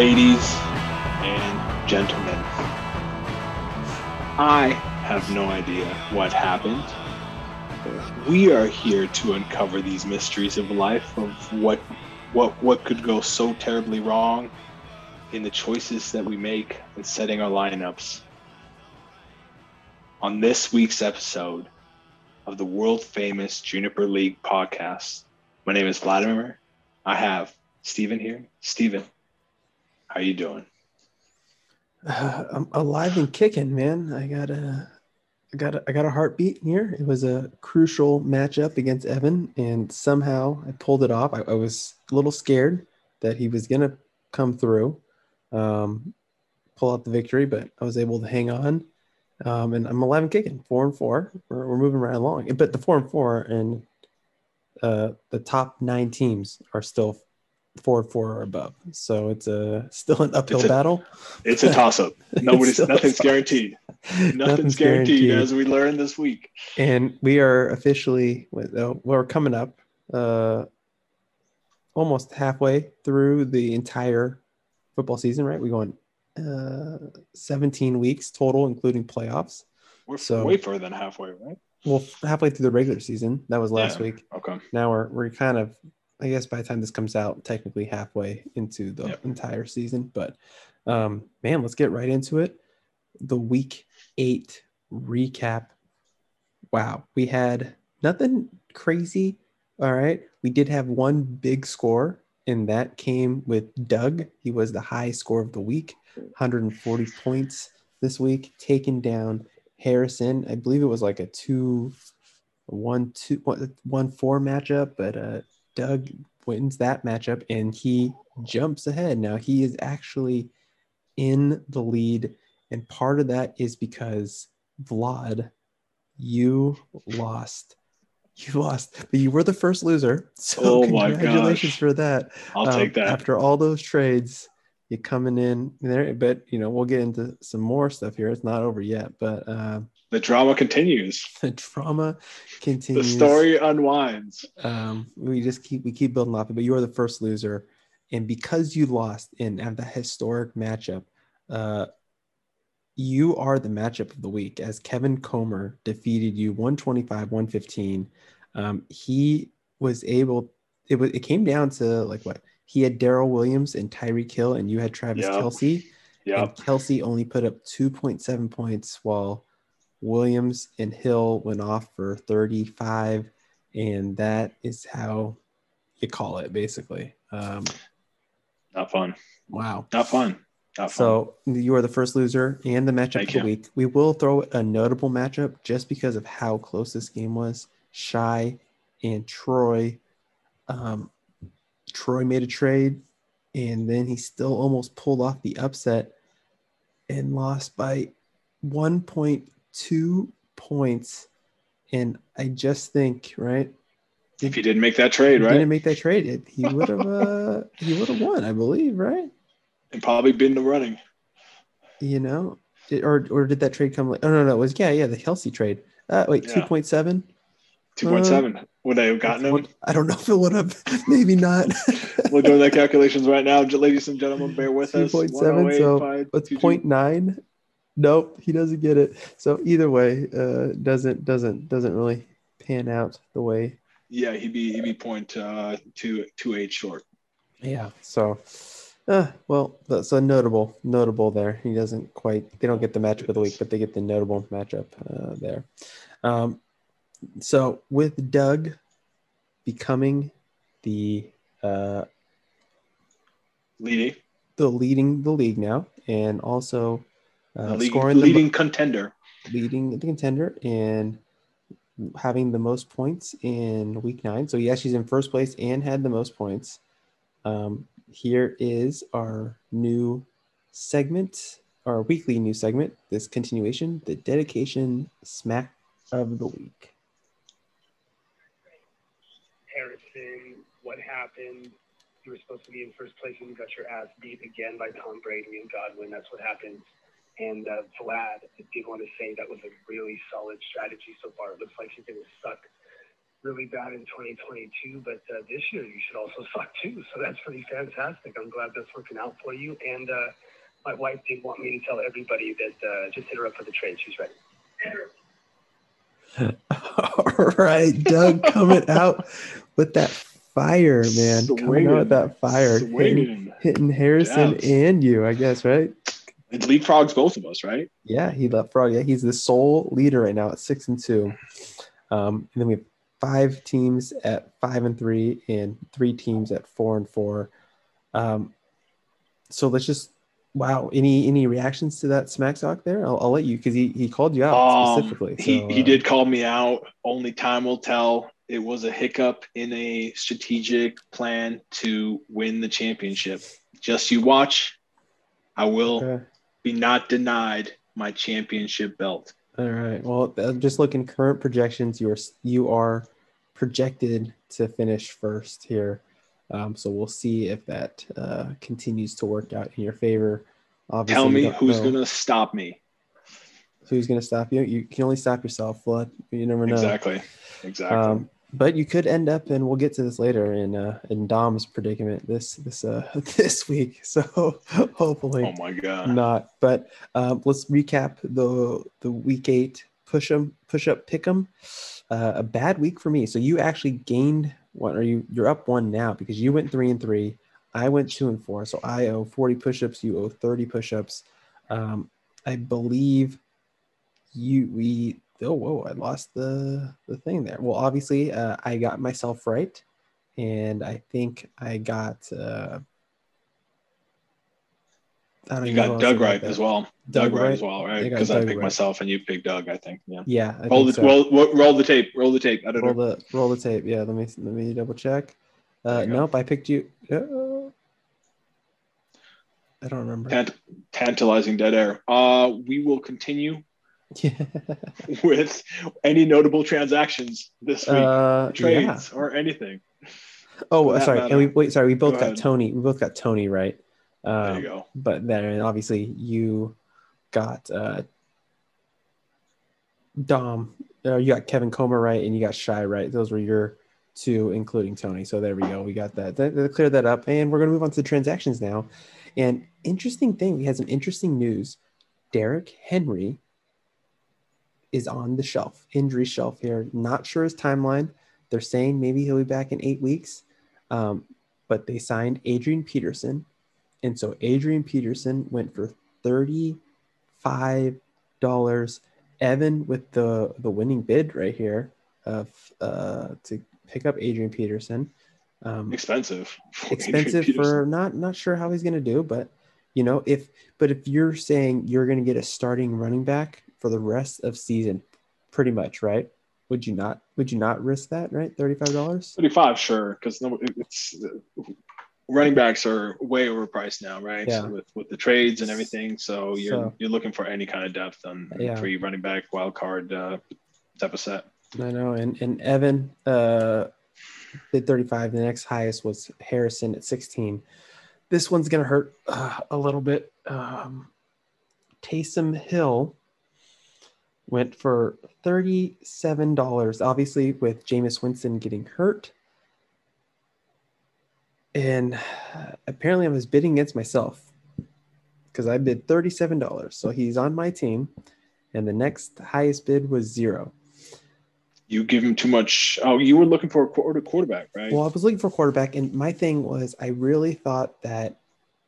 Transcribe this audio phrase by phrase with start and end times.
[0.00, 0.54] ladies
[1.20, 2.34] and gentlemen.
[4.38, 4.68] I
[5.02, 6.82] have no idea what happened.
[8.26, 11.78] We are here to uncover these mysteries of life of what
[12.32, 14.48] what what could go so terribly wrong
[15.34, 18.22] in the choices that we make and setting our lineups.
[20.22, 21.68] On this week's episode
[22.46, 25.24] of the world famous Juniper League podcast,
[25.66, 26.58] my name is Vladimir.
[27.04, 28.46] I have Stephen here.
[28.62, 29.04] Steven,
[30.10, 30.66] how you doing?
[32.06, 34.12] Uh, I'm alive and kicking, man.
[34.12, 34.90] I got a,
[35.54, 36.96] I got a, I got a heartbeat here.
[36.98, 41.32] It was a crucial matchup against Evan, and somehow I pulled it off.
[41.32, 42.86] I, I was a little scared
[43.20, 43.96] that he was gonna
[44.32, 45.00] come through,
[45.52, 46.12] um,
[46.76, 48.84] pull out the victory, but I was able to hang on.
[49.44, 51.32] Um, and I'm alive and kicking, four and four.
[51.48, 52.48] We're, we're moving right along.
[52.56, 53.86] But the four and four and
[54.82, 57.18] uh, the top nine teams are still
[57.82, 58.74] four four or above.
[58.92, 61.04] So it's a still an uphill It's a- battle.
[61.44, 62.12] It's a toss up.
[62.42, 63.76] Nobody's nothing's guaranteed.
[64.10, 65.42] Nothing's, Nothing's guaranteed, guaranteed.
[65.42, 66.50] as we learned this week.
[66.78, 69.78] And we are officially we're coming up
[70.12, 70.64] uh,
[71.94, 74.40] almost halfway through the entire
[74.96, 75.60] football season, right?
[75.60, 75.94] We're going
[76.38, 76.98] uh,
[77.34, 79.64] 17 weeks total, including playoffs.
[80.06, 81.58] We're So- way further than halfway, right?
[81.84, 83.44] Well, halfway through the regular season.
[83.48, 84.04] That was last Yeah.
[84.06, 84.24] week.
[84.36, 84.58] Okay.
[84.72, 85.74] now we're we're kind of
[86.22, 89.24] I guess by the time this comes out, technically halfway into the Yep.
[89.24, 90.10] entire season.
[90.12, 90.36] But
[90.86, 92.58] um man, let's get right into it.
[93.20, 93.86] The week
[94.18, 95.66] eight recap.
[96.72, 99.38] Wow, we had nothing crazy.
[99.80, 100.22] All right.
[100.42, 104.26] We did have one big score, and that came with Doug.
[104.38, 109.46] He was the high score of the week, 140 points this week, taking down
[109.78, 110.44] Harrison.
[110.48, 111.92] I believe it was like a two
[112.66, 115.40] one two one, one four matchup, but uh
[115.80, 116.08] Doug
[116.46, 119.18] wins that matchup and he jumps ahead.
[119.18, 120.50] Now he is actually
[121.16, 122.34] in the lead,
[122.70, 124.48] and part of that is because
[124.82, 125.50] Vlad,
[126.18, 126.76] you
[127.06, 127.76] lost.
[128.36, 130.30] You lost, but you were the first loser.
[130.38, 131.78] So Oh congratulations gosh.
[131.78, 132.30] for that.
[132.54, 133.08] I'll Um, take that.
[133.08, 134.48] After all those trades,
[134.88, 138.28] you're coming in there, but you know, we'll get into some more stuff here.
[138.28, 139.80] It's not over yet, but uh,
[140.10, 141.26] the drama continues.
[141.40, 142.16] the drama
[142.60, 143.06] continues.
[143.06, 144.44] The story unwinds.
[144.62, 147.66] Um, we just keep we keep building off it, but you are the first loser,
[148.12, 151.04] and because you lost in have the historic matchup,
[151.48, 151.86] uh,
[152.96, 158.08] you are the matchup of the week as Kevin Comer defeated you 125 115.
[158.54, 160.52] Um, he was able.
[160.88, 164.54] It was it came down to like what he had Darrel Williams and Tyreek Hill,
[164.54, 165.32] and you had Travis Yep.
[165.34, 165.84] Kelce.
[166.24, 166.42] Yeah.
[166.42, 169.46] And Kelce only put up 2.7 points while
[170.00, 173.30] Williams and Hill went off for 35.
[173.74, 175.36] And that is how
[175.96, 177.14] you call it, basically.
[177.30, 177.64] Um,
[178.74, 179.14] Not fun.
[179.48, 179.86] wow.
[179.92, 180.38] Not fun.
[180.78, 180.96] Not fun.
[180.96, 183.44] So you are the first loser and the matchup Thank of the you.
[183.44, 183.66] week.
[183.74, 187.68] We will throw a notable matchup just because of how close this game was.
[187.90, 188.58] Shy
[189.02, 189.98] and Troy.
[190.68, 191.10] Um,
[191.92, 193.02] Troy made a trade,
[193.54, 196.12] and then he still almost pulled off the upset
[197.08, 198.12] and lost by
[198.64, 199.48] 1.2
[200.56, 201.28] points.
[201.92, 203.72] And I just think, right?
[204.42, 205.52] if he didn't make that trade, he right?
[205.52, 206.26] didn't make that trade.
[206.26, 209.30] it- He would have uh he would have won, I believe, right?
[209.92, 210.96] and probably been the running.
[212.00, 214.72] you know Did- or or did that trade come like oh no no it was
[214.78, 216.60] yeah yeah the kelce trade uh wait Yeah.
[216.66, 217.22] 2.7
[217.96, 218.58] Two point seven.
[218.84, 219.66] Would I have gotten him?
[219.84, 221.66] i don't know if it would have maybe not
[222.30, 224.54] We're doing the calculations right now, ladies and gentlemen.
[224.54, 225.10] Bear with us.
[225.12, 226.58] 2.7, so 108, what's 522.
[226.60, 227.42] point nine
[228.00, 229.16] nope he doesn't get it.
[229.36, 232.26] So either way uh doesn't doesn't doesn't really
[232.66, 233.78] pan out the way.
[234.08, 237.02] Yeah, he'd be he'd be point uh, two two eight short.
[237.60, 237.90] yeah.
[238.00, 238.38] So
[239.06, 241.60] uh well that's a notable notable there.
[241.62, 244.00] He doesn't quite they don't get the matchup of the week but they get the
[244.00, 245.64] notable matchup uh, there.
[246.24, 246.60] Um
[247.40, 248.72] so with doug
[249.64, 250.30] becoming
[250.82, 251.28] the
[251.62, 252.04] uh
[253.82, 254.14] Leading,
[254.56, 257.02] the leading the league now and also
[257.58, 259.12] uh, league, scoring the leading contender.
[259.52, 261.18] leading the contender and
[262.16, 264.48] having the most points in week nine.
[264.48, 266.80] So yes, she's in first place and had the most points.
[267.44, 270.24] Um, here is our new
[270.72, 275.74] segment, our weekly new segment, this continuation, the dedication smack
[276.12, 276.94] of the week.
[279.74, 281.70] Harrison, what happened?
[282.24, 284.76] You were supposed to be in first place and you got your ass beat again
[284.78, 286.10] by Tom Brady and Godwin.
[286.10, 286.82] That's what happens.
[287.40, 291.32] And uh, Vlad, I did want to say that was a really solid strategy so
[291.36, 291.56] far.
[291.56, 292.60] It looks like he's going to suck
[293.42, 297.02] really bad in 2022, but uh, this year you should also suck too.
[297.14, 298.36] So that's pretty fantastic.
[298.36, 299.76] I'm glad that's working out for you.
[299.80, 300.36] And uh,
[300.84, 303.64] my wife did want me to tell everybody that uh, just hit her up for
[303.64, 303.96] the trade.
[304.04, 304.36] She's ready.
[306.70, 309.26] All right, Doug coming out
[309.76, 311.46] with that fire, man.
[311.46, 312.78] coming out with that fire.
[312.78, 314.64] Hitting, hitting Harrison Jabs.
[314.64, 315.92] and you, I guess, right?
[316.50, 317.88] It leapfrogs both of us, right?
[318.04, 318.92] Yeah, he left frog.
[318.92, 321.32] Yeah, he's the sole leader right now at six and two.
[322.10, 322.84] Um, and then we have
[323.20, 327.50] five teams at five and three, and three teams at four and four.
[328.14, 328.52] Um,
[329.50, 330.10] so let's just
[330.54, 330.90] wow.
[330.92, 333.06] Any any reactions to that smack talk there?
[333.06, 335.36] I'll, I'll let you because he he called you out Um, specifically.
[335.38, 336.86] he so, he uh, did call me out.
[337.04, 338.30] Only time will tell.
[338.48, 343.42] It was a hiccup in a strategic plan to win the championship.
[343.80, 344.76] Just you watch.
[345.56, 346.24] I will okay.
[346.62, 349.32] Be not denied my championship belt.
[349.58, 350.02] All right.
[350.02, 350.28] Well,
[350.58, 353.06] just looking current projections, you are you are
[353.54, 356.02] projected to finish first here.
[356.50, 360.44] Um, so we'll see if that uh, continues to work out in your favor.
[360.88, 362.80] Obviously, Tell me who's know gonna stop me.
[363.88, 364.62] who's going to stop you.
[364.62, 366.10] You can only stop yourself, Flood.
[366.30, 366.74] You never know.
[366.74, 367.20] Exactly.
[367.64, 367.98] Exactly.
[367.98, 371.26] Um, but you could end up, and we'll get to this later in uh, in
[371.26, 374.00] Dom's predicament this this uh, this week.
[374.10, 374.60] So
[374.94, 376.10] hopefully, oh my god.
[376.10, 376.50] not.
[376.60, 381.48] But um, let's recap the the week eight push 'em push up pick 'em.
[382.10, 383.26] Uh, a bad week for me.
[383.26, 386.90] So you actually gained one, or you you're up one now because you went three
[386.90, 387.36] and three.
[387.72, 388.64] I went two and four.
[388.64, 390.02] So I owe 40 push-ups.
[390.02, 391.22] You owe 30 push-ups.
[391.68, 392.10] Um,
[392.44, 393.38] I believe
[394.32, 397.58] you we oh whoa I lost the the thing there.
[397.60, 399.82] Well, obviously uh, I got myself right,
[400.38, 402.30] and I think I got.
[402.32, 402.80] Uh,
[405.50, 406.82] I don't You got Doug right as well.
[407.10, 407.52] Doug Doug, right, right?
[407.52, 408.04] as well, right?
[408.04, 408.62] Because I, picked right.
[408.62, 409.68] myself and you picked Doug.
[409.68, 410.00] I think.
[410.06, 410.22] Yeah.
[410.26, 411.02] Yeah, I Roll the so.
[411.02, 412.12] roll, roll the tape.
[412.14, 412.62] Roll the tape.
[412.64, 412.84] Editor.
[412.86, 413.84] roll the roll the tape.
[413.84, 415.36] Yeah, let me let me double check.
[415.84, 416.16] Uh, you go.
[416.20, 416.86] nope, I picked you.
[417.10, 417.70] Uh,
[419.82, 420.30] I don't remember.
[420.30, 420.54] Tant-
[420.92, 422.02] tantalizing dead air.
[422.06, 423.62] Uh, we will continue.
[425.24, 425.62] with
[426.04, 428.52] any notable transactions this week, Uh, yeah.
[428.52, 429.80] trades or anything.
[430.70, 431.20] Oh, sorry.
[431.20, 431.72] And we wait.
[431.72, 432.36] Sorry, we both Go got ahead.
[432.38, 432.72] Tony.
[432.72, 433.78] We both got Tony right.
[434.24, 434.86] There Um, you go.
[434.94, 436.76] but then obviously you
[437.30, 438.02] got uh,
[440.22, 440.74] Dom.
[441.04, 443.10] Uh, you got Kevin Comer right, and you got Shy right.
[443.10, 443.78] Those were your
[444.14, 445.24] two, including Tony.
[445.24, 445.82] So there we go.
[445.82, 446.36] We got that.
[446.36, 448.86] That, that cleared that up, and we're gonna move on to the transactions now.
[449.36, 451.78] And interesting thing, we had some interesting news.
[452.32, 453.38] Derrick Henry
[454.92, 456.88] is on the shelf, injury shelf here.
[456.92, 458.10] Not sure his timeline.
[458.50, 460.42] They're saying maybe he'll be back in eight weeks,
[460.90, 461.24] um,
[461.68, 463.46] but they signed Adrian Peterson,
[464.02, 465.90] and so Adrian Peterson went for
[466.22, 467.96] thirty-five
[468.40, 469.00] dollars.
[469.40, 471.92] Evan with the the winning bid right here
[472.26, 472.48] of
[472.80, 475.10] uh, to pick up Adrian Peterson.
[475.62, 476.56] Um, Expensive.
[476.72, 479.48] for expensive for not not sure how he's going to do, but
[479.94, 480.48] you know if
[480.78, 484.40] but if you're saying you're going to get a starting running back for the rest
[484.44, 485.02] of season,
[485.50, 486.28] pretty much right?
[486.68, 487.20] Would you not?
[487.36, 488.32] Would you not risk that?
[488.32, 489.34] Right, thirty five dollars.
[489.36, 491.16] 35, sure, because no, it's
[492.28, 494.46] running backs are way overpriced now, right?
[494.46, 494.60] Yeah.
[494.62, 497.84] So with with the trades and everything, so you're So- you're looking for any kind
[497.84, 498.76] of depth on Yeah.
[498.76, 500.38] free running back wild card uh,
[501.00, 501.46] type of set.
[501.80, 503.86] I know, and and Evan uh,
[504.72, 505.32] did thirty five.
[505.32, 507.62] The next highest was Harrison at sixteen.
[508.28, 510.32] This one's going to hurt uh, a little bit.
[510.46, 511.08] Um,
[512.00, 513.16] Taysom Hill
[514.50, 519.32] went for $37, obviously, with Jameis Winston getting hurt.
[521.74, 522.18] And
[522.86, 524.52] apparently, I was bidding against myself
[525.52, 526.92] because I bid $37.
[526.92, 528.08] So he's on my team.
[528.74, 530.72] And the next highest bid was zero.
[531.88, 533.00] You give him too much.
[533.02, 534.92] Oh, you were looking for a quarter quarterback, right?
[534.92, 538.38] Well, I was looking for a quarterback, and my thing was I really thought that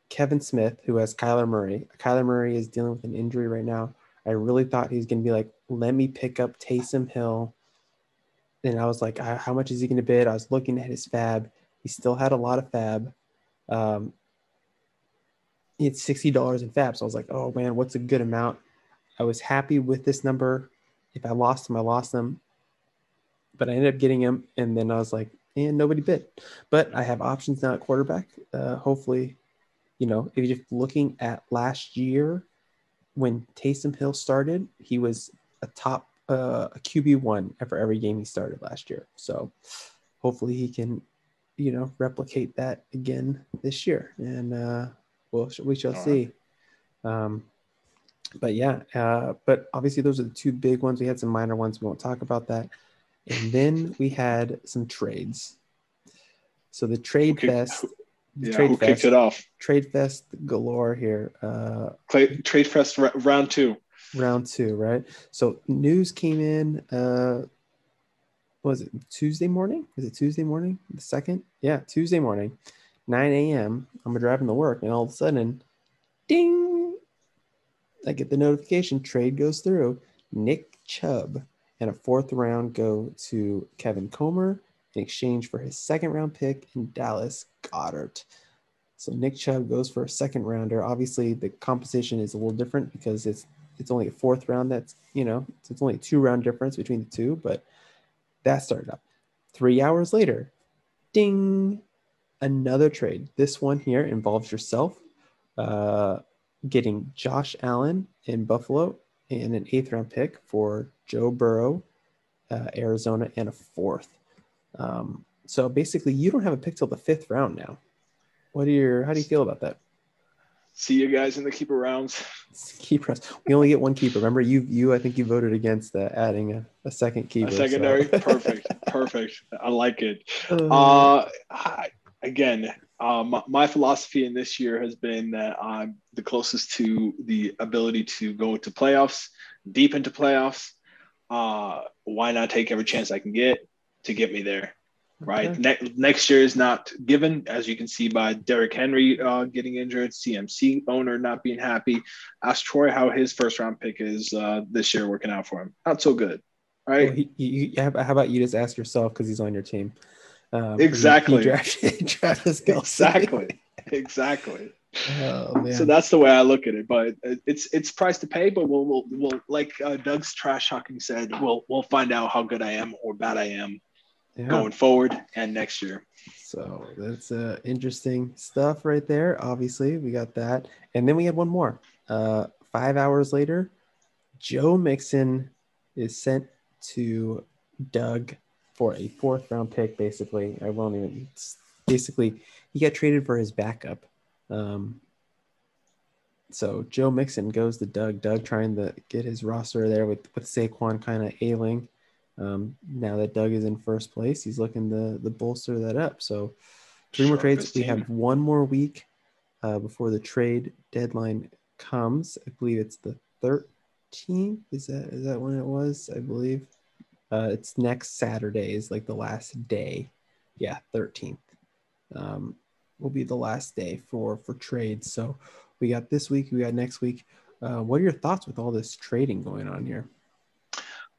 [0.07, 3.93] Kevin Smith, who has Kyler Murray, Kyler Murray is dealing with an injury right now.
[4.25, 7.53] I really thought he was going to be like, let me pick up Taysom Hill.
[8.63, 10.27] And I was like, "Uh, how much is he going to bid?
[10.27, 11.51] I was looking at his fab.
[11.81, 13.13] He still had a lot of fab.
[13.67, 14.13] Um,
[15.77, 16.95] he had $60 in fab.
[16.95, 18.59] So I was like, oh man, what's a good amount?
[19.19, 20.69] I was happy with this number.
[21.13, 22.39] If I lost him, I lost him.
[23.57, 24.45] But I ended up getting him.
[24.55, 26.27] And then I was like, and nobody bid.
[26.69, 28.27] But I have options now at quarterback.
[28.53, 29.35] Uh, hopefully,
[29.99, 32.43] you know, if you're just looking at last year
[33.15, 38.17] when Taysom Hill started, he was a top uh, a QB one for every game
[38.17, 39.07] he started last year.
[39.15, 39.51] So
[40.19, 41.01] hopefully he can,
[41.57, 44.85] you know, replicate that again this year, and uh,
[45.31, 46.03] we'll we shall All right.
[46.03, 46.29] see.
[47.03, 47.43] Um,
[48.39, 50.99] but yeah, uh, but obviously those are the two big ones.
[50.99, 51.81] We had some minor ones.
[51.81, 52.69] We won't talk about that.
[53.27, 55.57] And then we had some trades.
[56.71, 57.85] So the trade kicked- fest,
[58.39, 59.45] Yeah, trade who fest, kicked it off?
[59.59, 61.31] trade fest galore here.
[61.41, 63.77] Uh, Clay, Trade Fest r- round two.
[64.15, 65.03] round two, right?
[65.31, 66.79] So news came in.
[66.91, 67.43] Uh,
[68.63, 69.85] was it Tuesday morning?
[69.97, 70.79] Is it Tuesday morning?
[70.93, 71.43] The second?
[71.61, 72.57] Yeah, Tuesday morning,
[73.07, 73.87] 9 a.m.
[74.05, 75.61] I'm driving to work, and all of a sudden,
[76.27, 76.95] ding!
[78.07, 79.01] I get the notification.
[79.01, 79.99] Trade goes through.
[80.31, 81.43] Nick Chubb
[81.79, 84.61] and a fourth round go to Kevin Comer
[84.95, 88.25] in exchange for his second round pick in Dallas Goedert.
[88.97, 90.83] So Nick Chubb goes for a second rounder.
[90.83, 93.45] Obviously, the composition is a little different because it's
[93.79, 94.71] it's only a fourth round.
[94.71, 97.65] That's you know it's only a two round difference between the two, but
[98.43, 99.01] that started up.
[99.53, 100.51] Three hours later,
[101.11, 101.81] ding,
[102.41, 103.29] another trade.
[103.35, 104.97] This one here involves yourself
[105.57, 106.19] uh,
[106.69, 108.97] getting Josh Allen in Buffalo
[109.29, 111.83] and an eighth round pick for Joe Burrow,
[112.49, 114.09] uh, Arizona, and a fourth.
[114.77, 117.77] Um, so basically, you don't have a pick till the fifth round now.
[118.53, 119.03] What are your?
[119.03, 119.77] How do you feel about that?
[120.75, 122.23] See you guys in the keeper rounds.
[122.79, 123.21] Keepers.
[123.45, 124.19] We only get one keeper.
[124.19, 127.49] Remember, you you I think you voted against uh, adding a, a second keeper.
[127.49, 129.33] A so- secondary, perfect, perfect.
[129.61, 130.23] I like it.
[130.49, 131.89] Uh, Uh, I,
[132.23, 137.13] again, uh, my, my philosophy in this year has been that I'm the closest to
[137.23, 139.27] the ability to go into playoffs,
[139.69, 140.71] deep into playoffs.
[141.29, 143.67] Uh, why not take every chance I can get
[144.03, 144.75] to get me there?
[145.19, 145.51] Right.
[145.51, 145.59] Okay.
[145.59, 149.75] Ne- next year is not given, as you can see by Derrick Henry uh, getting
[149.75, 152.01] injured, CMC owner not being happy.
[152.43, 155.73] Ask Troy how his first round pick is uh, this year working out for him.
[155.85, 156.41] Not so good.
[156.85, 157.07] Right.
[157.07, 159.93] well, he, he, how about you just ask yourself because he's on your team?
[160.51, 161.37] Um, Exactly.
[161.37, 163.59] He drafted Travis exactly.
[163.87, 164.71] Exactly.
[165.21, 165.73] Oh man.
[165.73, 166.87] So that's the way I look at it.
[166.87, 168.49] But it's it's price to pay.
[168.49, 172.43] But we'll we'll, we'll like uh, Doug's trash talking said, we'll we'll find out how
[172.43, 173.81] good I am or bad I am
[174.35, 174.47] Yeah.
[174.47, 176.05] going forward and next year.
[176.43, 179.37] So that's uh, interesting stuff right there.
[179.43, 181.79] Obviously, we got that, and then we had one more.
[182.09, 183.69] Uh, five hours later,
[184.39, 185.51] Joe Mixon
[185.95, 186.47] is sent
[186.81, 187.43] to
[187.91, 188.35] Doug
[188.73, 189.97] for a fourth round pick.
[189.97, 191.27] Basically, I won't even.
[191.85, 194.05] Basically, he got traded for his backup.
[194.49, 195.01] Um,
[196.51, 198.21] so Joe Mixon goes to Doug.
[198.21, 201.87] Doug trying to get his roster there with with Saquon kind of ailing.
[202.37, 206.21] Um, now that Doug is in first place, he's looking to, to bolster that up.
[206.21, 206.53] So,
[207.11, 207.73] three more trades.
[207.75, 207.89] We team.
[207.89, 209.05] have one more week
[209.61, 212.37] uh, before the trade deadline comes.
[212.47, 214.59] I believe it's the 13th.
[214.71, 216.09] Is that is that when it was?
[216.15, 216.65] I believe
[217.31, 218.73] uh, it's next Saturday.
[218.73, 220.09] Is like the last day.
[220.57, 221.37] Yeah, 13th.
[222.15, 222.55] Um,
[222.99, 225.11] will be the last day for for trades.
[225.11, 225.37] So
[225.79, 226.49] we got this week.
[226.51, 227.25] We got next week.
[227.61, 230.07] Uh, what are your thoughts with all this trading going on here?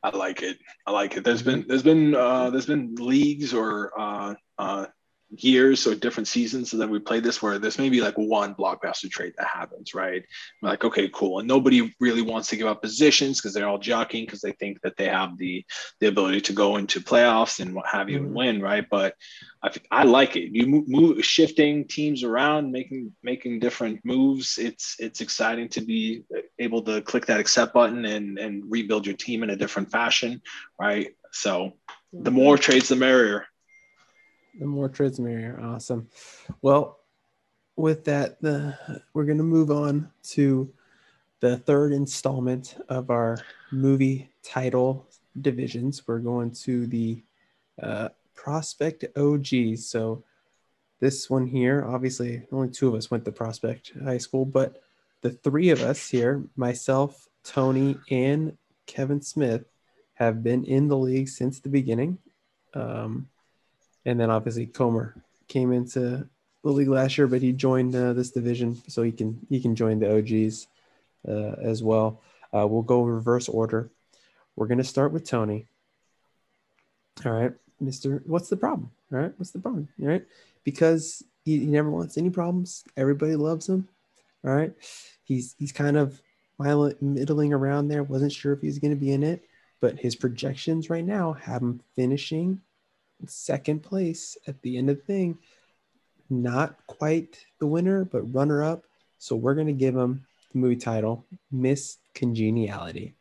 [0.05, 0.59] I like it.
[0.87, 1.25] I like it.
[1.25, 4.87] There's been there's been uh, there's been leagues or uh, uh,
[5.39, 9.33] years or different seasons that we play this where there's maybe like one blockbuster trade
[9.39, 10.25] that happens, right?
[10.63, 11.39] We're like, okay, cool.
[11.39, 14.81] And nobody really wants to give up positions because they're all jockeying because they think
[14.83, 15.65] that they have the
[16.01, 18.35] the ability to go into playoffs and what have you and Mhm.
[18.35, 18.87] win, right?
[18.91, 19.15] But
[19.63, 20.51] I, I like it.
[20.53, 24.59] You move, move shifting teams around, making making different moves.
[24.59, 26.25] It's it's exciting to be
[26.59, 30.43] able to click that accept button and and rebuild your team in a different fashion,
[30.79, 31.09] right?
[31.33, 31.73] So
[32.13, 33.47] the more trades, the merrier.
[34.59, 35.59] The more trades, merrier.
[35.61, 36.09] Awesome.
[36.63, 37.01] Well,
[37.77, 38.79] with that, the
[39.13, 40.73] we're gonna move on to
[41.41, 43.39] the third installment of our
[43.73, 45.07] movie title
[45.41, 46.07] divisions.
[46.07, 47.23] We're going to the
[47.83, 49.87] uh, Prospect OGs.
[49.87, 50.25] So
[51.01, 54.83] this one here, obviously, only two of us went to Prospect High School, but
[55.23, 58.57] the three of us here, myself, Tony, and
[58.87, 59.65] Kevin Smith,
[60.15, 62.19] have been in the league since the beginning.
[62.75, 63.29] Um,
[64.05, 65.15] and then obviously Comer
[65.49, 66.29] came into
[66.63, 69.75] the league last year, but he joined uh, this division, so he can he can
[69.75, 70.67] join the OGs
[71.29, 72.21] uh, as well.
[72.53, 73.91] Uh, we'll go reverse order.
[74.57, 75.67] We're gonna start with Tony.
[77.25, 78.23] All right, Mister.
[78.27, 78.91] What's the problem?
[79.13, 79.89] All right, what's the problem?
[80.01, 80.25] All right,
[80.65, 82.85] because he, he never wants any problems.
[82.97, 83.89] Everybody loves him.
[84.45, 84.73] All right,
[85.25, 86.21] he's he's kind of
[87.03, 88.03] middling around there.
[88.03, 89.45] Wasn't sure if he was to be in it,
[89.81, 92.61] but his projections right now have him finishing
[93.27, 95.39] second place at the end of the thing.
[96.31, 98.85] Not quite the winner, but runner up.
[99.19, 103.15] So we're going to give him the movie title, Miss Congeniality.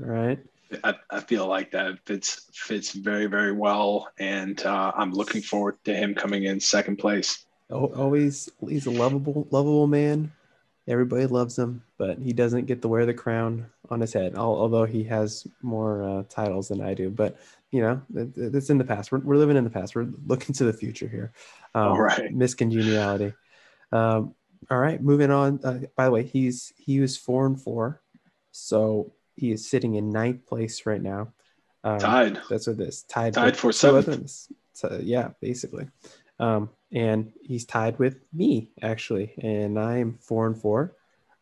[0.00, 0.38] All right.
[0.84, 5.76] I, I feel like that fits fits very very well, and uh, I'm looking forward
[5.84, 7.44] to him coming in second place.
[7.70, 10.32] Al- Always, he's a lovable, lovable man.
[10.88, 14.34] Everybody loves him, but he doesn't get to wear the crown on his head.
[14.34, 17.38] Although he has more uh, titles than I do, but
[17.72, 19.10] you know, it's in the past.
[19.10, 19.96] We're, we're living in the past.
[19.96, 21.32] We're looking to the future here.
[21.74, 22.32] Um, All right.
[22.32, 23.32] Miss Congeniality.
[23.90, 24.34] Um,
[24.70, 25.60] all right, moving on.
[25.64, 28.00] Uh, by the way, he's he was four and four,
[28.52, 31.32] so he is sitting in ninth place right now.
[31.84, 32.40] Um, Tied.
[32.48, 33.34] That's what this tied.
[33.34, 34.48] Tied for seventh.
[34.72, 35.88] So, yeah, basically.
[36.38, 40.96] Um, and he's tied with me actually, and I'm four and four.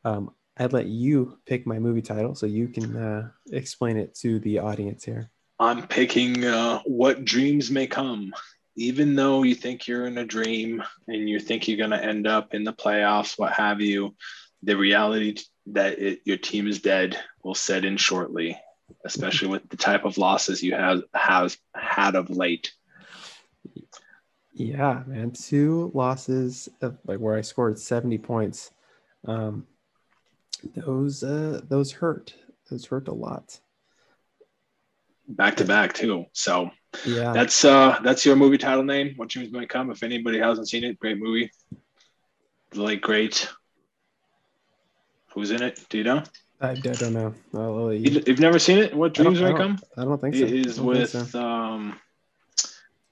[0.04, 4.38] Um, I'd let you pick my movie title so you can uh, explain it to
[4.40, 5.30] the audience here.
[5.60, 8.32] I'm picking uh, what dreams may come.
[8.76, 12.26] Even though you think you're in a dream and you think you're going to end
[12.26, 14.14] up in the playoffs, what have you,
[14.62, 15.36] the reality
[15.66, 18.58] that it, your team is dead will set in shortly,
[19.04, 21.02] especially with the type of losses you have,
[21.74, 22.72] had of late.
[24.54, 28.70] Yeah, man, two losses of like where I scored 70 points.
[29.26, 29.66] Um,
[30.74, 32.34] those uh, those hurt.
[32.70, 33.60] Those hurt a lot.
[35.36, 36.24] Back to back too.
[36.32, 36.70] So
[37.06, 39.14] Yeah, that's uh that's your movie title name.
[39.16, 39.90] What dreams might come.
[39.90, 41.50] If anybody hasn't seen it, great movie.
[42.70, 43.48] The late great.
[45.34, 45.80] Who's in it?
[45.88, 46.22] Do you know?
[46.60, 47.34] I, I don't know.
[47.90, 48.92] You- You've never seen it?
[48.94, 49.78] What dreams might come?
[49.96, 50.42] I don't think so.
[50.44, 51.40] It is I don't think with so.
[51.40, 51.98] um,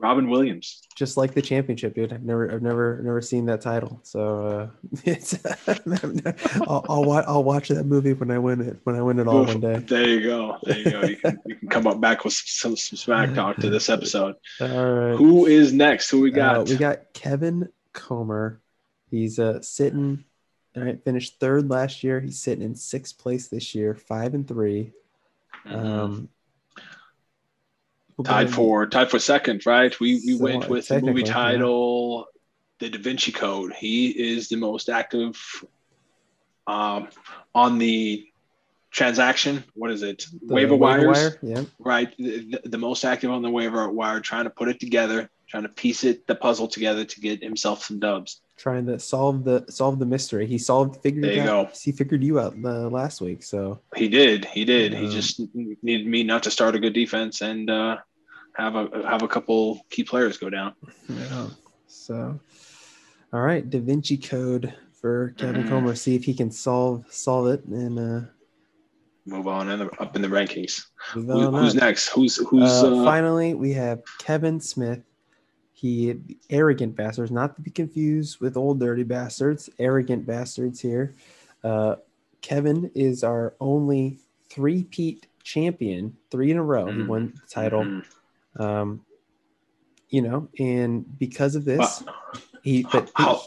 [0.00, 0.80] Robin Williams.
[0.94, 2.12] just like the championship, dude.
[2.12, 3.98] I've never, I've never, never seen that title.
[4.04, 4.68] So uh,
[5.04, 5.36] it's,
[6.68, 8.78] I'll, I'll, I'll watch that movie when I win it.
[8.84, 9.78] When I win it all one day.
[9.78, 10.56] There you go.
[10.62, 11.02] There you go.
[11.02, 14.36] You can, you can come up back with some, some smack talk to this episode.
[14.60, 15.16] All right.
[15.16, 16.10] Who is next?
[16.10, 16.56] Who we got?
[16.58, 18.60] Uh, we got Kevin Comer.
[19.10, 20.24] He's uh, sitting.
[20.76, 22.20] All right, finished third last year.
[22.20, 24.92] He's sitting in sixth place this year, five and 3
[25.66, 25.74] Mhm.
[25.74, 26.28] Um,
[28.24, 29.98] tied for tied for second, right?
[30.00, 31.32] We we So, went with the movie technically, yeah.
[31.52, 32.26] title,
[32.80, 33.72] The Da Vinci Code.
[33.74, 35.36] He is the most active
[36.66, 37.08] um,
[37.54, 38.24] on the
[38.90, 39.64] transaction.
[39.74, 40.26] What is it?
[40.46, 41.06] the waiver wires.
[41.06, 44.80] wire, Yeah, right the, the most active on the waiver wire trying to put it
[44.80, 48.98] together trying to piece it the puzzle together to get himself some dubs trying to
[48.98, 50.46] solve the solve the mystery.
[50.46, 51.72] He solved figured There you out.
[51.72, 51.78] go.
[51.80, 53.42] He figured you out uh, last week.
[53.44, 56.92] So he did he did he Um, just needed me not to start a good
[56.92, 57.98] defense and uh
[58.58, 60.74] have a have a couple key players go down
[61.08, 61.48] yeah.
[61.86, 62.38] So
[63.32, 65.68] all right, Da Vinci Code for Kevin Mhm.
[65.68, 65.94] Comer.
[65.94, 68.20] See if he can solve solve it and uh,
[69.26, 71.82] move on and up in the rankings Who, who's up.
[71.82, 75.00] next who's who's Uh, uh, finally, we have Kevin Smith.
[75.72, 76.14] He
[76.50, 79.68] arrogant bastards, not to be confused with old dirty bastards.
[79.78, 81.14] Arrogant bastards here.
[81.62, 81.96] Uh,
[82.40, 84.18] Kevin is our only
[84.48, 86.86] three-peat champion, three in a row.
[86.86, 87.06] He Mhm.
[87.06, 87.84] won the title.
[87.84, 88.04] mhm.
[88.58, 89.04] Um,
[90.10, 92.14] you know, and because of this, Wow.
[92.62, 92.86] he.
[92.90, 93.42] But how,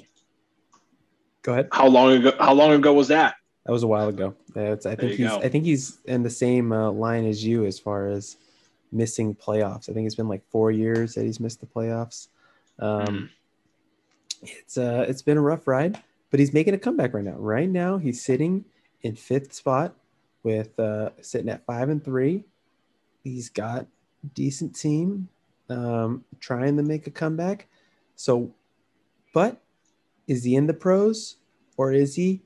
[1.41, 1.69] go ahead.
[1.71, 4.35] how long ago how long ago was that That was a while ago.
[4.55, 5.27] Uh, I think he's.
[5.29, 5.39] go.
[5.39, 8.37] I think he's in the same uh, line as you as far as
[8.91, 9.89] missing playoffs.
[9.89, 12.27] I think it's been like four years that he's missed the playoffs.
[12.79, 13.29] Um, Mm.
[14.43, 17.35] It's uh, it's been a rough ride, but he's making a comeback right now.
[17.37, 18.65] Right now, he's sitting
[19.03, 19.93] in fifth spot
[20.41, 22.43] with uh, sitting at five and three.
[23.23, 23.85] He's got
[24.27, 25.27] decent team,
[25.69, 27.67] um, trying to make a comeback.
[28.15, 28.51] So,
[29.33, 29.61] but
[30.27, 31.37] is he in the pros
[31.77, 32.41] or is he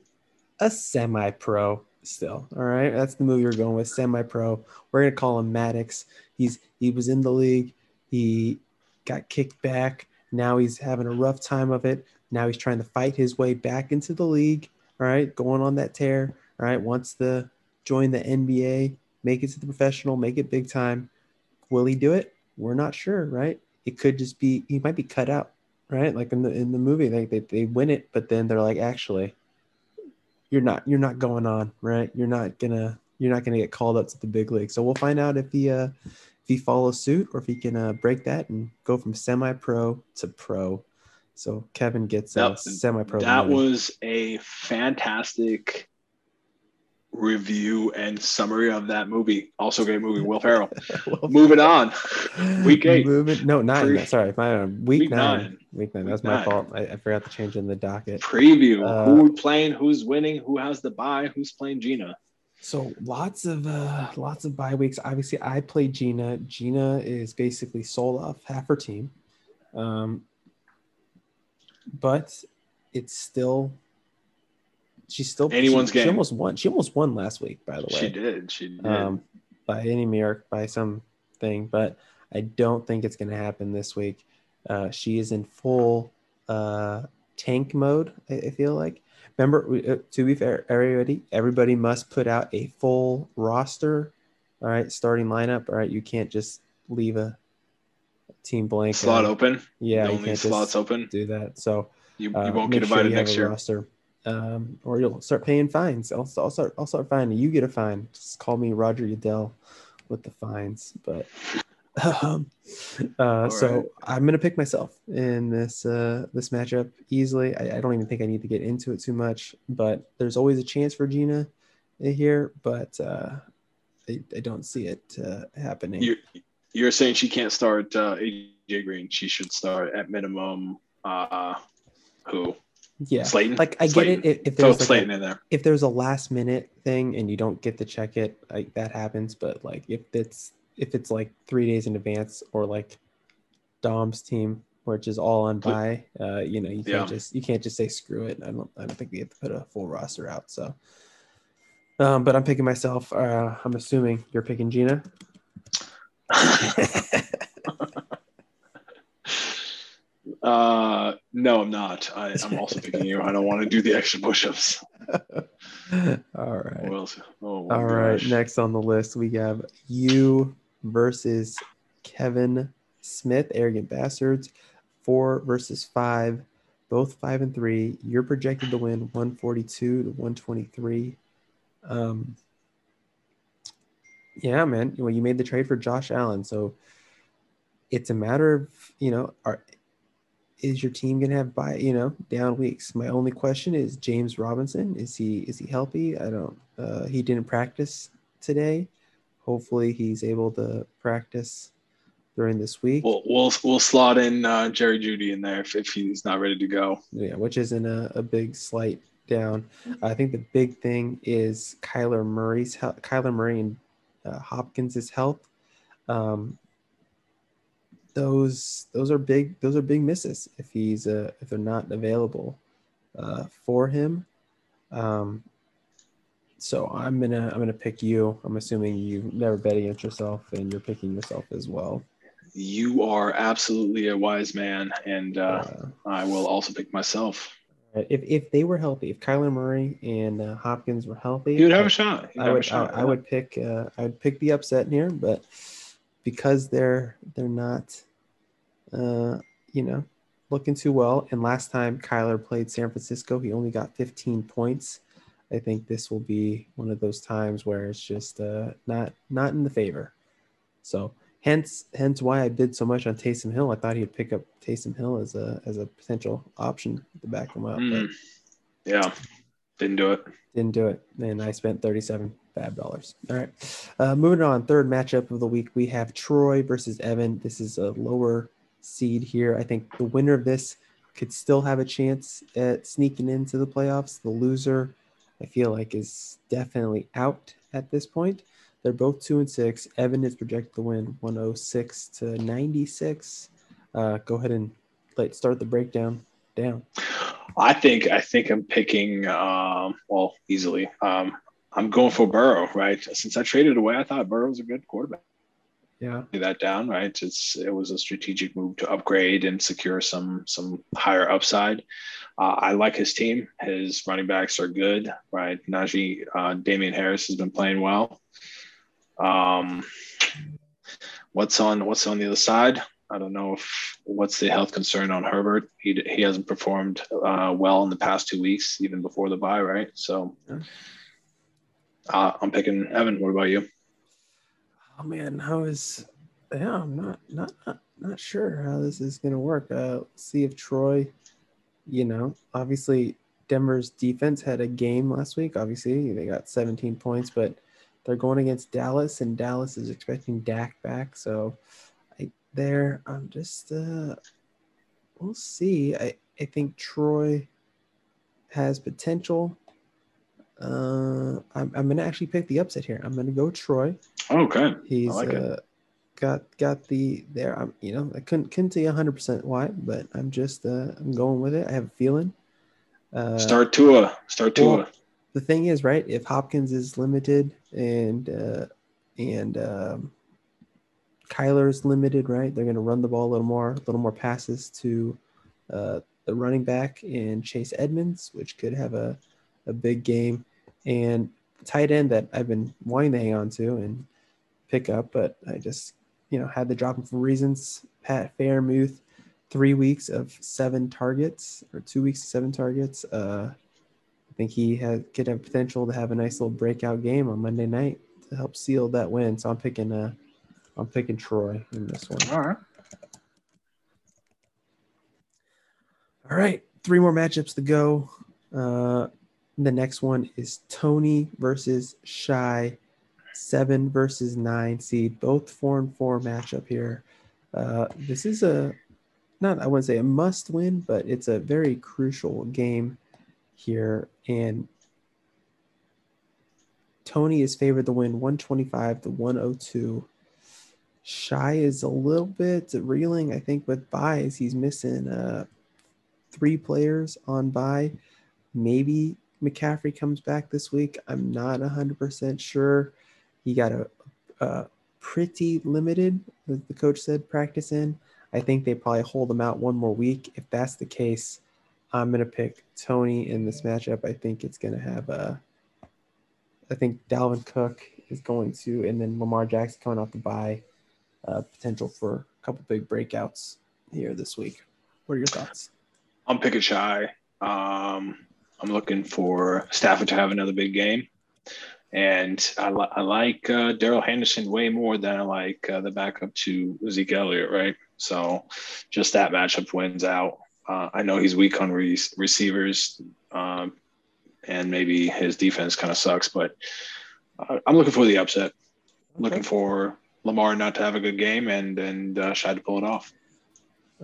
[0.60, 2.46] a semi-pro still.
[2.56, 3.88] All right, that's the movie we're going with.
[3.88, 4.64] Semi-pro.
[4.92, 6.06] We're gonna call him Maddox.
[6.36, 7.74] He's he was in the league.
[8.08, 8.58] He
[9.04, 10.08] got kicked back.
[10.32, 12.06] Now he's having a rough time of it.
[12.30, 14.68] Now he's trying to fight his way back into the league.
[15.00, 16.34] All right, going on that tear.
[16.58, 17.50] All right, wants to
[17.84, 21.10] join the NBA, make it to the professional, make it big time.
[21.70, 22.34] Will he do it?
[22.56, 23.60] We're not sure, right?
[23.84, 25.52] It could just be he might be cut out,
[25.90, 26.14] right?
[26.14, 28.78] Like in the in the movie, they they, they win it, but then they're like,
[28.78, 29.34] actually,
[30.50, 32.10] you're not you're not going on, right?
[32.14, 34.70] You're not gonna you're not gonna get called up to the big league.
[34.70, 37.74] So we'll find out if he uh if he follows suit or if he can
[37.76, 40.84] uh, break that and go from semi-pro to pro.
[41.34, 43.20] So Kevin gets a That- semi-pro.
[43.20, 43.54] That movie.
[43.56, 45.88] was a fantastic
[47.16, 49.52] review and summary of that movie.
[49.58, 50.20] Also, great movie.
[50.20, 50.70] Will Ferrell.
[51.06, 51.92] Well, Moving on.
[52.64, 53.06] Week eight.
[53.06, 53.86] Moving, no, nine.
[53.86, 55.38] Pre- Sorry, my week, Week nine.
[55.40, 55.58] nine.
[55.72, 56.06] Week nine.
[56.06, 56.44] That's my nine.
[56.44, 56.68] fault.
[56.74, 58.20] I, I forgot to change in the docket.
[58.20, 58.84] Preview.
[58.86, 59.72] Uh, who playing?
[59.72, 60.38] Who's winning?
[60.46, 61.28] Who has the bye?
[61.34, 62.16] Who's playing Gina?
[62.60, 64.98] So lots of uh lots of bye weeks.
[65.04, 66.38] Obviously, I played Gina.
[66.38, 69.10] Gina is basically sold off half her team.
[69.74, 70.22] Um
[72.00, 72.32] but
[72.92, 73.72] it's still
[75.08, 76.56] she's still Anyone's she, She almost won.
[76.56, 77.98] She almost won last week, by the way.
[78.00, 78.50] She did.
[78.50, 78.86] She did.
[78.86, 79.22] Um
[79.66, 81.02] by any miracle by some
[81.40, 81.98] thing, but
[82.34, 84.24] I don't think it's gonna happen this week.
[84.68, 86.12] Uh she is in full
[86.48, 87.02] uh
[87.36, 89.02] tank mode, I, I feel like.
[89.38, 94.12] Remember, uh, to be fair, everybody, everybody must put out a full roster.
[94.62, 95.68] All right, starting lineup.
[95.68, 97.36] All right, you can't just leave a
[98.42, 98.94] team blank.
[98.94, 99.60] Slot open.
[99.78, 101.08] Yeah, the you only can't slots open.
[101.10, 101.58] do that.
[101.58, 103.48] So You, you uh, won't make get sure invited have next year.
[103.50, 103.86] roster.
[104.26, 106.10] Um, or you'll start paying fines.
[106.10, 106.74] I'll, I'll start.
[106.76, 107.38] I'll start fining.
[107.38, 108.08] You get a fine.
[108.12, 109.54] Just call me Roger Goodell
[110.08, 110.92] with the fines.
[111.04, 111.26] But
[112.22, 112.50] um,
[113.18, 113.84] uh, so right.
[114.02, 117.56] I'm gonna pick myself in this uh, this matchup easily.
[117.56, 119.54] I, I don't even think I need to get into it too much.
[119.68, 121.46] But there's always a chance for Gina
[122.00, 123.36] here, but uh,
[124.08, 126.02] I, I don't see it uh, happening.
[126.02, 126.16] You're,
[126.72, 129.08] you're saying she can't start uh, AJ Green.
[129.08, 130.78] She should start at minimum.
[131.04, 131.54] Uh,
[132.24, 132.56] who?
[132.98, 133.56] Yeah, Slayton.
[133.56, 134.20] like I Slayton.
[134.22, 135.40] get it if, if there's like a- in there.
[135.50, 138.92] if there's a last minute thing and you don't get to check it, like that
[138.92, 139.34] happens.
[139.34, 142.98] But like if it's if it's like three days in advance or like
[143.82, 147.04] Dom's team, which is all on bye, uh, you know, you can't Yeah.
[147.06, 148.38] just you can't just say screw it.
[148.42, 150.50] I don't I don't think we have to put a full roster out.
[150.50, 150.74] So
[151.98, 153.12] um, but I'm picking myself.
[153.12, 155.02] Uh, I'm assuming you're picking Gina.
[160.46, 162.08] Uh, no, I'm not.
[162.16, 163.20] I, I'm also picking you.
[163.20, 164.82] I don't want to do the extra push-ups.
[165.12, 166.84] all right.
[166.84, 167.08] Oh,
[167.42, 168.30] All right, gosh.
[168.30, 170.54] next on the list we have you
[170.84, 171.58] versus
[172.04, 174.50] Kevin Smith, Arrogant Bastards,
[175.02, 176.42] four versus five,
[176.90, 177.98] both five and three.
[178.04, 181.16] You're projected to win 142 to 123.
[181.88, 182.36] Um,
[184.36, 184.94] yeah, man.
[184.96, 186.74] Well, you made the trade for Josh Allen, so
[187.90, 188.68] it's a matter of
[189.00, 189.64] you know, are
[190.62, 192.94] is your team gonna have by you know down weeks?
[192.94, 194.96] My only question is James Robinson.
[194.96, 196.18] Is he is he healthy?
[196.18, 196.58] I don't.
[196.78, 198.88] Uh, he didn't practice today.
[199.44, 201.72] Hopefully, he's able to practice
[202.36, 203.04] during this week.
[203.04, 206.58] We'll, we'll we'll slot in uh, Jerry Jeudy in there if, if he's not ready
[206.58, 207.00] to go.
[207.12, 209.68] Yeah, which isn't a, a big slight down.
[210.02, 213.02] I think the big thing is Kyler Murray's health.
[213.02, 213.76] Kyler Murray and
[214.24, 215.48] uh, Hopkins' health.
[216.08, 216.58] Um,
[218.16, 222.58] those those are big those are big misses if he's uh, if they're not available
[223.18, 224.24] uh, for him.
[224.90, 225.42] Um,
[226.58, 228.38] so I'm gonna I'm gonna pick you.
[228.44, 232.02] I'm assuming you've never bet against yourself and you're picking yourself as well.
[232.54, 237.36] You are absolutely a wise man, and uh, Uh, I will also pick myself.
[237.94, 241.72] if if they were healthy, if Kyler Murray and uh, Hopkins were healthy, He would
[241.72, 242.30] have I- a shot.
[242.32, 242.94] He'd I would I, shot.
[242.94, 245.44] I would pick uh, I would pick the upset here, but
[246.24, 247.86] because they're they're not
[248.92, 249.38] uh,
[249.72, 250.04] you know
[250.50, 255.00] looking too well, and last time Kyler played San Francisco, he only got 15 points.
[255.52, 259.52] I think this will be one of those times where it's just uh, not not
[259.52, 260.12] in the favor.
[260.82, 263.70] So hence hence why I bid so much on Taysom Hill.
[263.70, 267.54] I thought he'd pick up Taysom Hill as a as a potential option to back
[267.54, 268.08] him up, Mm.
[268.84, 269.12] Yeah,
[269.78, 270.24] didn't do it.
[270.54, 273.14] didn't do it, and I spent 37 fab dollars.
[273.28, 273.50] All right,
[273.98, 274.64] uh, moving on.
[274.66, 277.38] Third matchup of the week, we have Troy versus Evan.
[277.40, 278.50] This is a lower
[278.86, 279.56] seed here.
[279.56, 280.76] I think the winner of this
[281.14, 284.20] could still have a chance at sneaking into the playoffs.
[284.20, 284.94] The loser,
[285.42, 288.42] I feel like, is definitely out at this point.
[288.82, 289.88] They're both two and six.
[289.96, 293.50] Evan is projected to win 106 to 96.
[293.94, 294.70] Uh, go ahead and
[295.16, 296.82] let start the breakdown down.
[297.56, 300.88] I think I think I'm picking um, well easily.
[301.00, 301.36] Um,
[301.72, 303.02] I'm going for Burrow, right?
[303.02, 305.20] Since I traded away, I thought Burrow was a good quarterback.
[306.00, 306.24] Yeah.
[306.30, 307.16] Do that down, right?
[307.22, 311.84] It's it was a strategic move to upgrade and secure some some higher upside.
[312.38, 313.48] Uh, I like his team.
[313.60, 315.58] His running backs are good, right?
[315.66, 318.20] Najee, uh, Damien Harris has been playing well.
[319.18, 319.84] Um,
[321.32, 322.82] what's on what's on the other side?
[323.08, 325.70] I don't know if what's the health concern on Herbert.
[325.78, 329.62] He he hasn't performed uh, well in the past two weeks, even before the bye
[329.62, 329.88] right?
[329.94, 330.36] So
[332.12, 333.18] uh, I'm picking Evan.
[333.18, 333.66] What about you?
[334.98, 336.06] Oh man, how is?
[336.52, 339.70] Yeah, I'm not not not, not sure how this is gonna work.
[339.70, 341.12] Uh, see if Troy,
[341.86, 343.16] you know, obviously
[343.48, 345.56] Denver's defense had a game last week.
[345.56, 347.58] Obviously, they got 17 points, but
[348.04, 351.16] they're going against Dallas, and Dallas is expecting Dak back.
[351.16, 351.58] So,
[352.18, 354.16] I there, I'm just uh,
[355.18, 355.94] we'll see.
[355.94, 357.46] I I think Troy
[358.50, 359.58] has potential.
[360.60, 363.00] Uh, I'm I'm gonna actually pick the upset here.
[363.04, 363.94] I'm gonna go Troy.
[364.30, 364.74] Okay.
[364.86, 365.56] He's like uh,
[366.16, 367.58] got got the there.
[367.58, 370.92] I'm you know I couldn't couldn't tell you 100 percent why, but I'm just uh,
[370.98, 371.66] I'm going with it.
[371.68, 372.32] I have a feeling.
[373.12, 374.16] Uh, Start Tua.
[374.28, 374.76] Start Tua.
[374.76, 374.88] well,
[375.34, 376.04] the thing is, right?
[376.08, 378.66] If Hopkins is limited and uh,
[379.18, 380.12] and um,
[381.68, 382.54] is limited, right?
[382.54, 385.18] They're to run the ball a little more, a little more passes to
[385.70, 389.18] uh, the running back and Chase Edmonds, which could have a
[389.66, 390.44] a big game.
[390.84, 391.30] And
[391.64, 394.06] tight end that I've been wanting to hang on to and
[394.68, 395.94] pick up, but I just
[396.30, 397.84] you know, had to drop him for reasons.
[398.02, 399.00] Pat Freiermuth,
[399.50, 403.04] three weeks of seven targets or two weeks of seven targets.
[403.04, 407.28] Uh, I think he had could have potential to have a nice little breakout game
[407.28, 407.98] on Monday night
[408.28, 409.38] to help seal that win.
[409.38, 410.12] So I'm picking uh,
[410.76, 412.18] I'm picking Troy in this one.
[412.30, 412.56] All right.
[416.28, 418.10] All right, three more matchups to go.
[418.52, 419.06] Uh,
[419.58, 422.76] the next one is Tony versus Shy,
[423.32, 427.02] seven versus nine seed, both four and four matchup here.
[427.54, 428.74] Uh, this is a
[429.40, 432.98] not I wouldn't say a must win, but it's a very crucial game
[433.54, 434.08] here.
[434.28, 434.68] And
[437.04, 440.04] Tony is favored to win 125 to 102.
[441.02, 444.36] Shy is a little bit reeling, I think, with byes.
[444.36, 445.44] He's missing uh,
[446.32, 447.92] three players on bye.
[448.54, 450.98] Maybe McCaffrey comes back this week.
[451.08, 452.92] I'm not 100% sure.
[453.44, 453.88] He got a,
[454.40, 454.66] a
[455.00, 457.98] pretty limited, the coach said, practice in.
[458.32, 460.32] I think they probably hold him out one more week.
[460.34, 461.40] If that's the case,
[461.92, 464.04] I'm going to pick Tony in this matchup.
[464.04, 465.40] I think it's going to have a.
[466.70, 470.62] I think Dalvin Cook is going to, and then Lamar Jackson coming off the bye.
[471.26, 473.56] Uh, potential for a couple big breakouts
[473.92, 474.64] here this week.
[475.06, 475.70] What are your thoughts?
[476.26, 477.10] I'm picking shy.
[477.40, 478.25] Um,
[478.60, 481.08] I'm looking for Stafford to have another big game.
[481.92, 485.90] And I, li- I like uh, Darrell Henderson way more than I like uh, the
[485.90, 487.76] backup to Zeke Elliott, right?
[487.96, 488.44] So
[488.90, 490.38] just that matchup wins out.
[490.68, 493.72] Uh, I know he's weak on re- receivers, um,
[494.48, 496.56] and maybe his defense kind of sucks, but
[497.38, 498.52] uh, I'm looking for the upset.
[498.52, 498.54] Okay.
[499.18, 502.78] Looking for Lamar not to have a good game and and uh, Shy to pull
[502.78, 503.12] it off.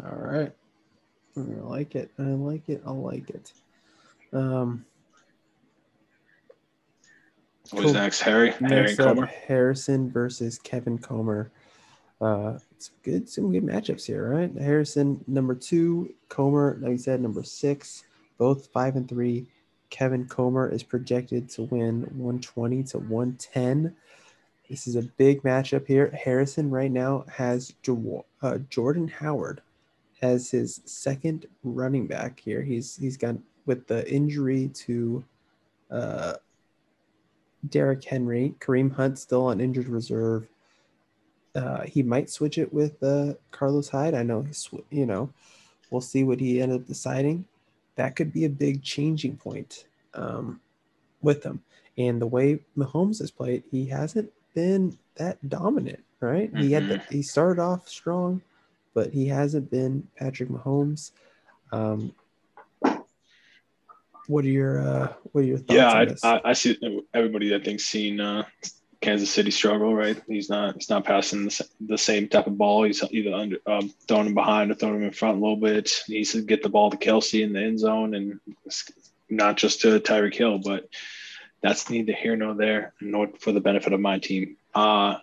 [0.03, 0.53] All right.
[1.37, 2.11] I like it.
[2.19, 2.83] I like it.
[2.87, 3.53] I like it.
[4.33, 4.85] Um,
[7.71, 8.21] What's next?
[8.21, 9.27] Harry, Harry Comer.
[9.27, 11.51] Harrison versus Kevin Comer.
[12.21, 13.29] Uh, it's good.
[13.29, 14.55] Some good matchups here, right?
[14.57, 18.05] Harrison number two, Comer, like you said, number six.
[18.39, 19.47] Both five and three.
[19.91, 23.95] Kevin Comer is projected to win 120 to 110.
[24.69, 26.11] This is a big matchup here.
[26.11, 29.61] Harrison right now has jo- uh, Jordan Howard
[30.23, 32.63] as his second running back here.
[32.63, 35.25] He's he's got with the injury to
[35.91, 36.35] uh,
[37.69, 40.49] Derrick Henry, Kareem Hunt still on injured reserve.
[41.55, 44.15] Uh, he might switch it with uh, Carlos Hyde.
[44.15, 45.31] I know he's you know
[45.91, 47.45] we'll see what he ended up deciding.
[47.97, 50.61] That could be a big changing point um,
[51.21, 51.63] with him.
[51.99, 56.53] And the way Mahomes has played, he hasn't been that dominant, right?
[56.53, 56.63] Mm-hmm.
[56.63, 58.41] He had the, he started off strong,
[58.95, 61.13] but he hasn't been Patrick Mahomes.
[61.71, 62.15] Um,
[64.27, 65.73] what are your uh, what are your thoughts?
[65.73, 65.91] Yeah,
[66.23, 66.79] I, I, I, see
[67.13, 68.45] everybody that thinks seen uh,
[69.01, 69.95] Kansas City struggle.
[69.95, 72.85] Right, he's not he's not passing the, the same type of ball.
[72.85, 75.91] He's either under um, throwing him behind or throwing him in front a little bit.
[76.07, 78.41] He needs to get the ball to Kelce in the end zone, and
[79.29, 80.89] not just to Tyreek Hill, but
[81.63, 84.57] that's neither here nor there, nor for the benefit of my team.
[84.75, 85.17] Uh,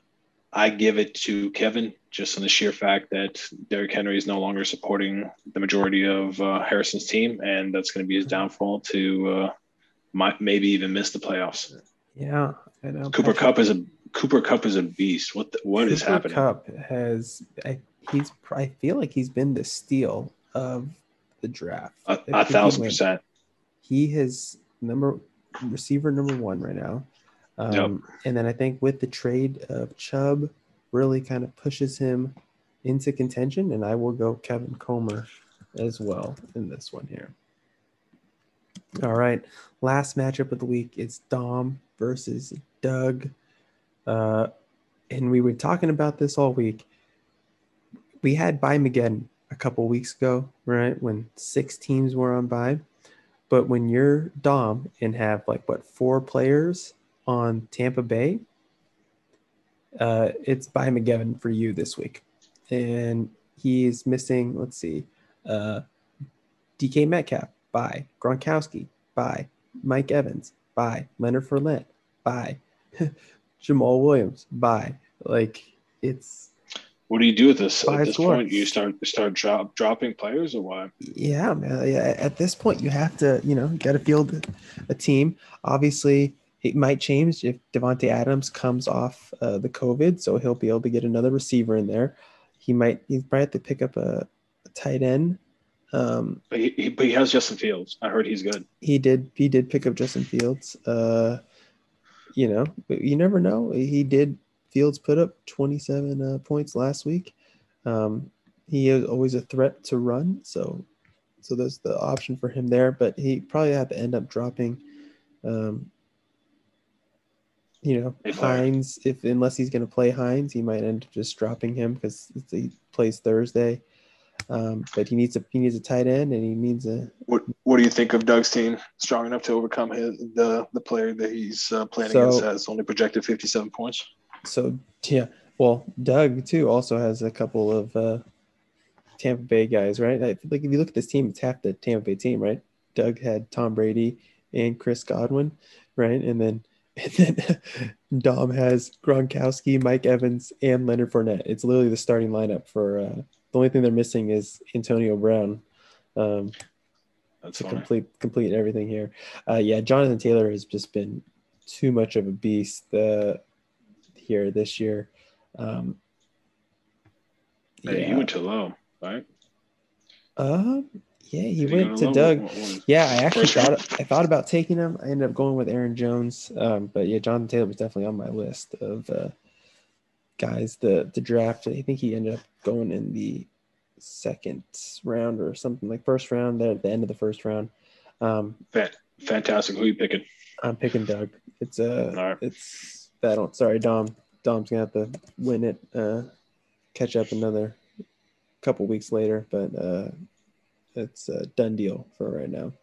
[0.51, 4.39] I give it to Kevin just on the sheer fact that Derrick Henry is no
[4.39, 8.79] longer supporting the majority of uh, Harrison's team, and that's going to be his downfall
[8.81, 9.49] to uh,
[10.11, 11.79] might, maybe even miss the playoffs.
[12.15, 13.11] Yeah, I know.
[13.11, 15.35] Cooper Patrick, Kupp is a Cooper Kupp is a beast.
[15.35, 16.35] What the, what Cooper is happening?
[16.35, 17.79] Kupp has I,
[18.11, 20.89] he's I feel like he's been the steal of
[21.41, 21.95] the draft.
[22.07, 23.21] A, a thousand percent.
[23.81, 25.19] He has number
[25.61, 27.03] receiver number one right now.
[27.59, 28.11] Um, yep.
[28.25, 30.49] And then I think with the trade of Chubb,
[30.91, 32.33] really kind of pushes him
[32.85, 33.73] into contention.
[33.73, 35.27] And I will go Kevin Comer
[35.77, 37.31] as well in this one here.
[39.03, 39.43] All right.
[39.81, 43.29] Last matchup of the week is Dom versus Doug.
[44.07, 44.47] Uh,
[45.11, 46.87] and we were talking about this all week.
[48.21, 51.01] We had bye again a couple weeks ago, right?
[51.01, 52.79] When six teams were on bye.
[53.49, 56.93] But when you're Dom and have like what four players
[57.29, 58.39] on Tampa Bay,
[59.99, 62.23] uh, it's by McGivern for you this week.
[62.71, 65.05] And he's missing, let's see,
[65.45, 65.81] uh,
[66.79, 69.47] DK Metcalf, by Gronkowski, by
[69.83, 71.85] Mike Evans, by Leonard Fournette,
[72.23, 72.57] by
[73.63, 75.61] Jamaal Williams, by like
[76.01, 76.49] it's.
[77.09, 78.37] What do you do with this at this scores.
[78.37, 78.51] point?
[78.51, 80.89] You start start drop, dropping players or what?
[80.99, 81.87] Yeah, man.
[81.87, 84.47] Yeah, at this point, you have to, you know, you got to field
[84.89, 85.35] a team.
[85.63, 90.69] Obviously, it might change if Davante Adams comes off uh, the COVID, so he'll be
[90.69, 92.17] able to get another receiver in there.
[92.57, 94.27] He might he's probably have to pick up a,
[94.65, 95.39] a tight end.
[95.91, 97.97] Um, but he, he, but he has Justin Fields.
[98.01, 98.65] I heard he's good.
[98.81, 100.75] He did he did pick up Justin Fields.
[100.85, 101.39] Uh,
[102.35, 103.71] you know, but you never know.
[103.71, 104.37] He did
[104.71, 107.33] Fields put up 27 uh, points last week.
[107.85, 108.29] Um,
[108.67, 110.85] he is always a threat to run, so
[111.41, 112.91] so there's the option for him there.
[112.91, 114.79] But he probably have to end up dropping,
[115.43, 115.89] um,
[117.89, 118.99] you know, Hey, Hines.
[119.03, 122.31] If unless he's going to play Hines, he might end up just dropping him because
[122.51, 123.81] he plays Thursday.
[124.49, 127.43] Um, but he needs a he needs a tight end and he needs a What
[127.63, 128.77] What do you think of Doug's team?
[128.97, 132.69] Strong enough to overcome his the the player that he's uh, playing So- against has
[132.69, 134.05] only projected fifty seven points.
[134.45, 135.25] so yeah.
[135.57, 138.19] Well, Doug too also has a couple of uh,
[139.19, 140.21] Tampa Bay guys, right?
[140.23, 142.61] I, like if you look at this team, it's half the Tampa Bay team, right?
[142.95, 144.19] Doug had Tom Brady
[144.53, 145.51] and Chris Godwin,
[145.97, 146.21] right?
[146.21, 146.63] And then
[147.03, 147.61] and then
[148.19, 151.43] Dom has Gronkowski, Mike Evans, and Leonard Fournette.
[151.45, 152.99] It's literally the starting lineup for.
[152.99, 155.61] Uh, the only thing they're missing is Antonio Brown.
[156.15, 156.51] Um,
[157.41, 157.75] That's to funny.
[157.77, 159.11] complete complete everything here.
[159.49, 161.23] Uh, yeah, Jonathan Taylor has just been
[161.65, 163.35] too much of a beast uh,
[164.13, 165.09] here this year.
[165.57, 165.95] Um,
[167.81, 169.25] Hey, he went too low, right?
[170.35, 170.89] um,
[171.29, 172.11] yeah, he Did went to?
[172.11, 172.39] Doug.
[172.41, 173.77] What- what- Yeah, I actually First round?
[173.79, 174.97] thought I thought about taking him.
[175.01, 178.17] I ended up going with Aaron Jones, um, but yeah, Jonathan Taylor was definitely on
[178.17, 179.29] my list of uh,
[180.37, 181.67] guys the the draft.
[181.67, 183.45] I think he ended up going in the
[183.99, 184.63] second
[185.03, 187.69] round or something like first round there at the end of the first round.
[188.21, 188.55] Um,
[189.19, 189.75] Fantastic.
[189.75, 190.23] Who are you picking?
[190.63, 191.29] I'm picking Doug.
[191.59, 192.37] It's uh All right.
[192.41, 194.15] it's that don't sorry, Dom.
[194.43, 196.23] Dom's gonna have to win it, uh
[196.93, 197.75] catch up another
[198.61, 200.11] couple weeks later, but uh
[200.99, 202.73] it's a done deal for right now.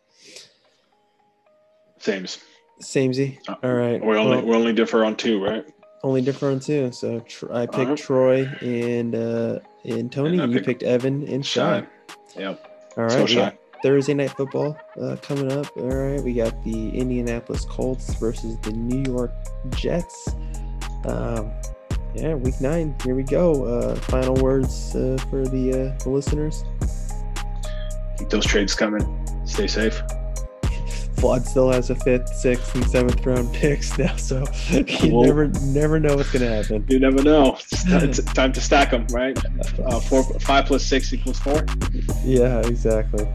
[1.98, 2.38] Sames.
[2.82, 3.38] Samesy.
[3.48, 4.04] Uh, All right.
[4.04, 5.64] We only well, we only differ on two, right?
[6.02, 6.92] only different too.
[6.92, 7.96] So tr- I picked Uh-huh.
[7.96, 11.80] Troy and uh and Tony, And you picked picked Evan and Shy.
[11.80, 12.40] Shy.
[12.40, 12.92] Yep.
[12.96, 13.28] All right.
[13.28, 13.52] So.
[13.82, 15.66] Thursday night football uh, coming up.
[15.76, 19.30] All right, we got the Indianapolis Colts versus the New York
[19.70, 20.30] Jets.
[21.04, 21.52] Um,
[22.14, 22.96] yeah, week nine.
[23.04, 23.64] Here we go.
[23.66, 26.64] Uh, final words uh, for the, uh, the listeners.
[28.18, 29.04] Keep those trades coming.
[29.46, 30.02] Stay safe.
[31.16, 35.22] Vlad still has a fifth, sixth, and seventh round picks now, so you Whoa.
[35.22, 36.84] never never know what's gonna happen.
[36.88, 37.56] You never know.
[37.72, 37.86] It's,
[38.20, 39.36] it's time to stack them, right?
[39.84, 41.64] Uh, four, five plus six equals four.
[42.22, 43.26] Yeah, exactly.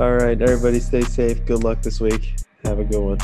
[0.00, 1.44] All right, everybody, stay safe.
[1.44, 2.34] Good luck this week.
[2.64, 3.18] Have a good one.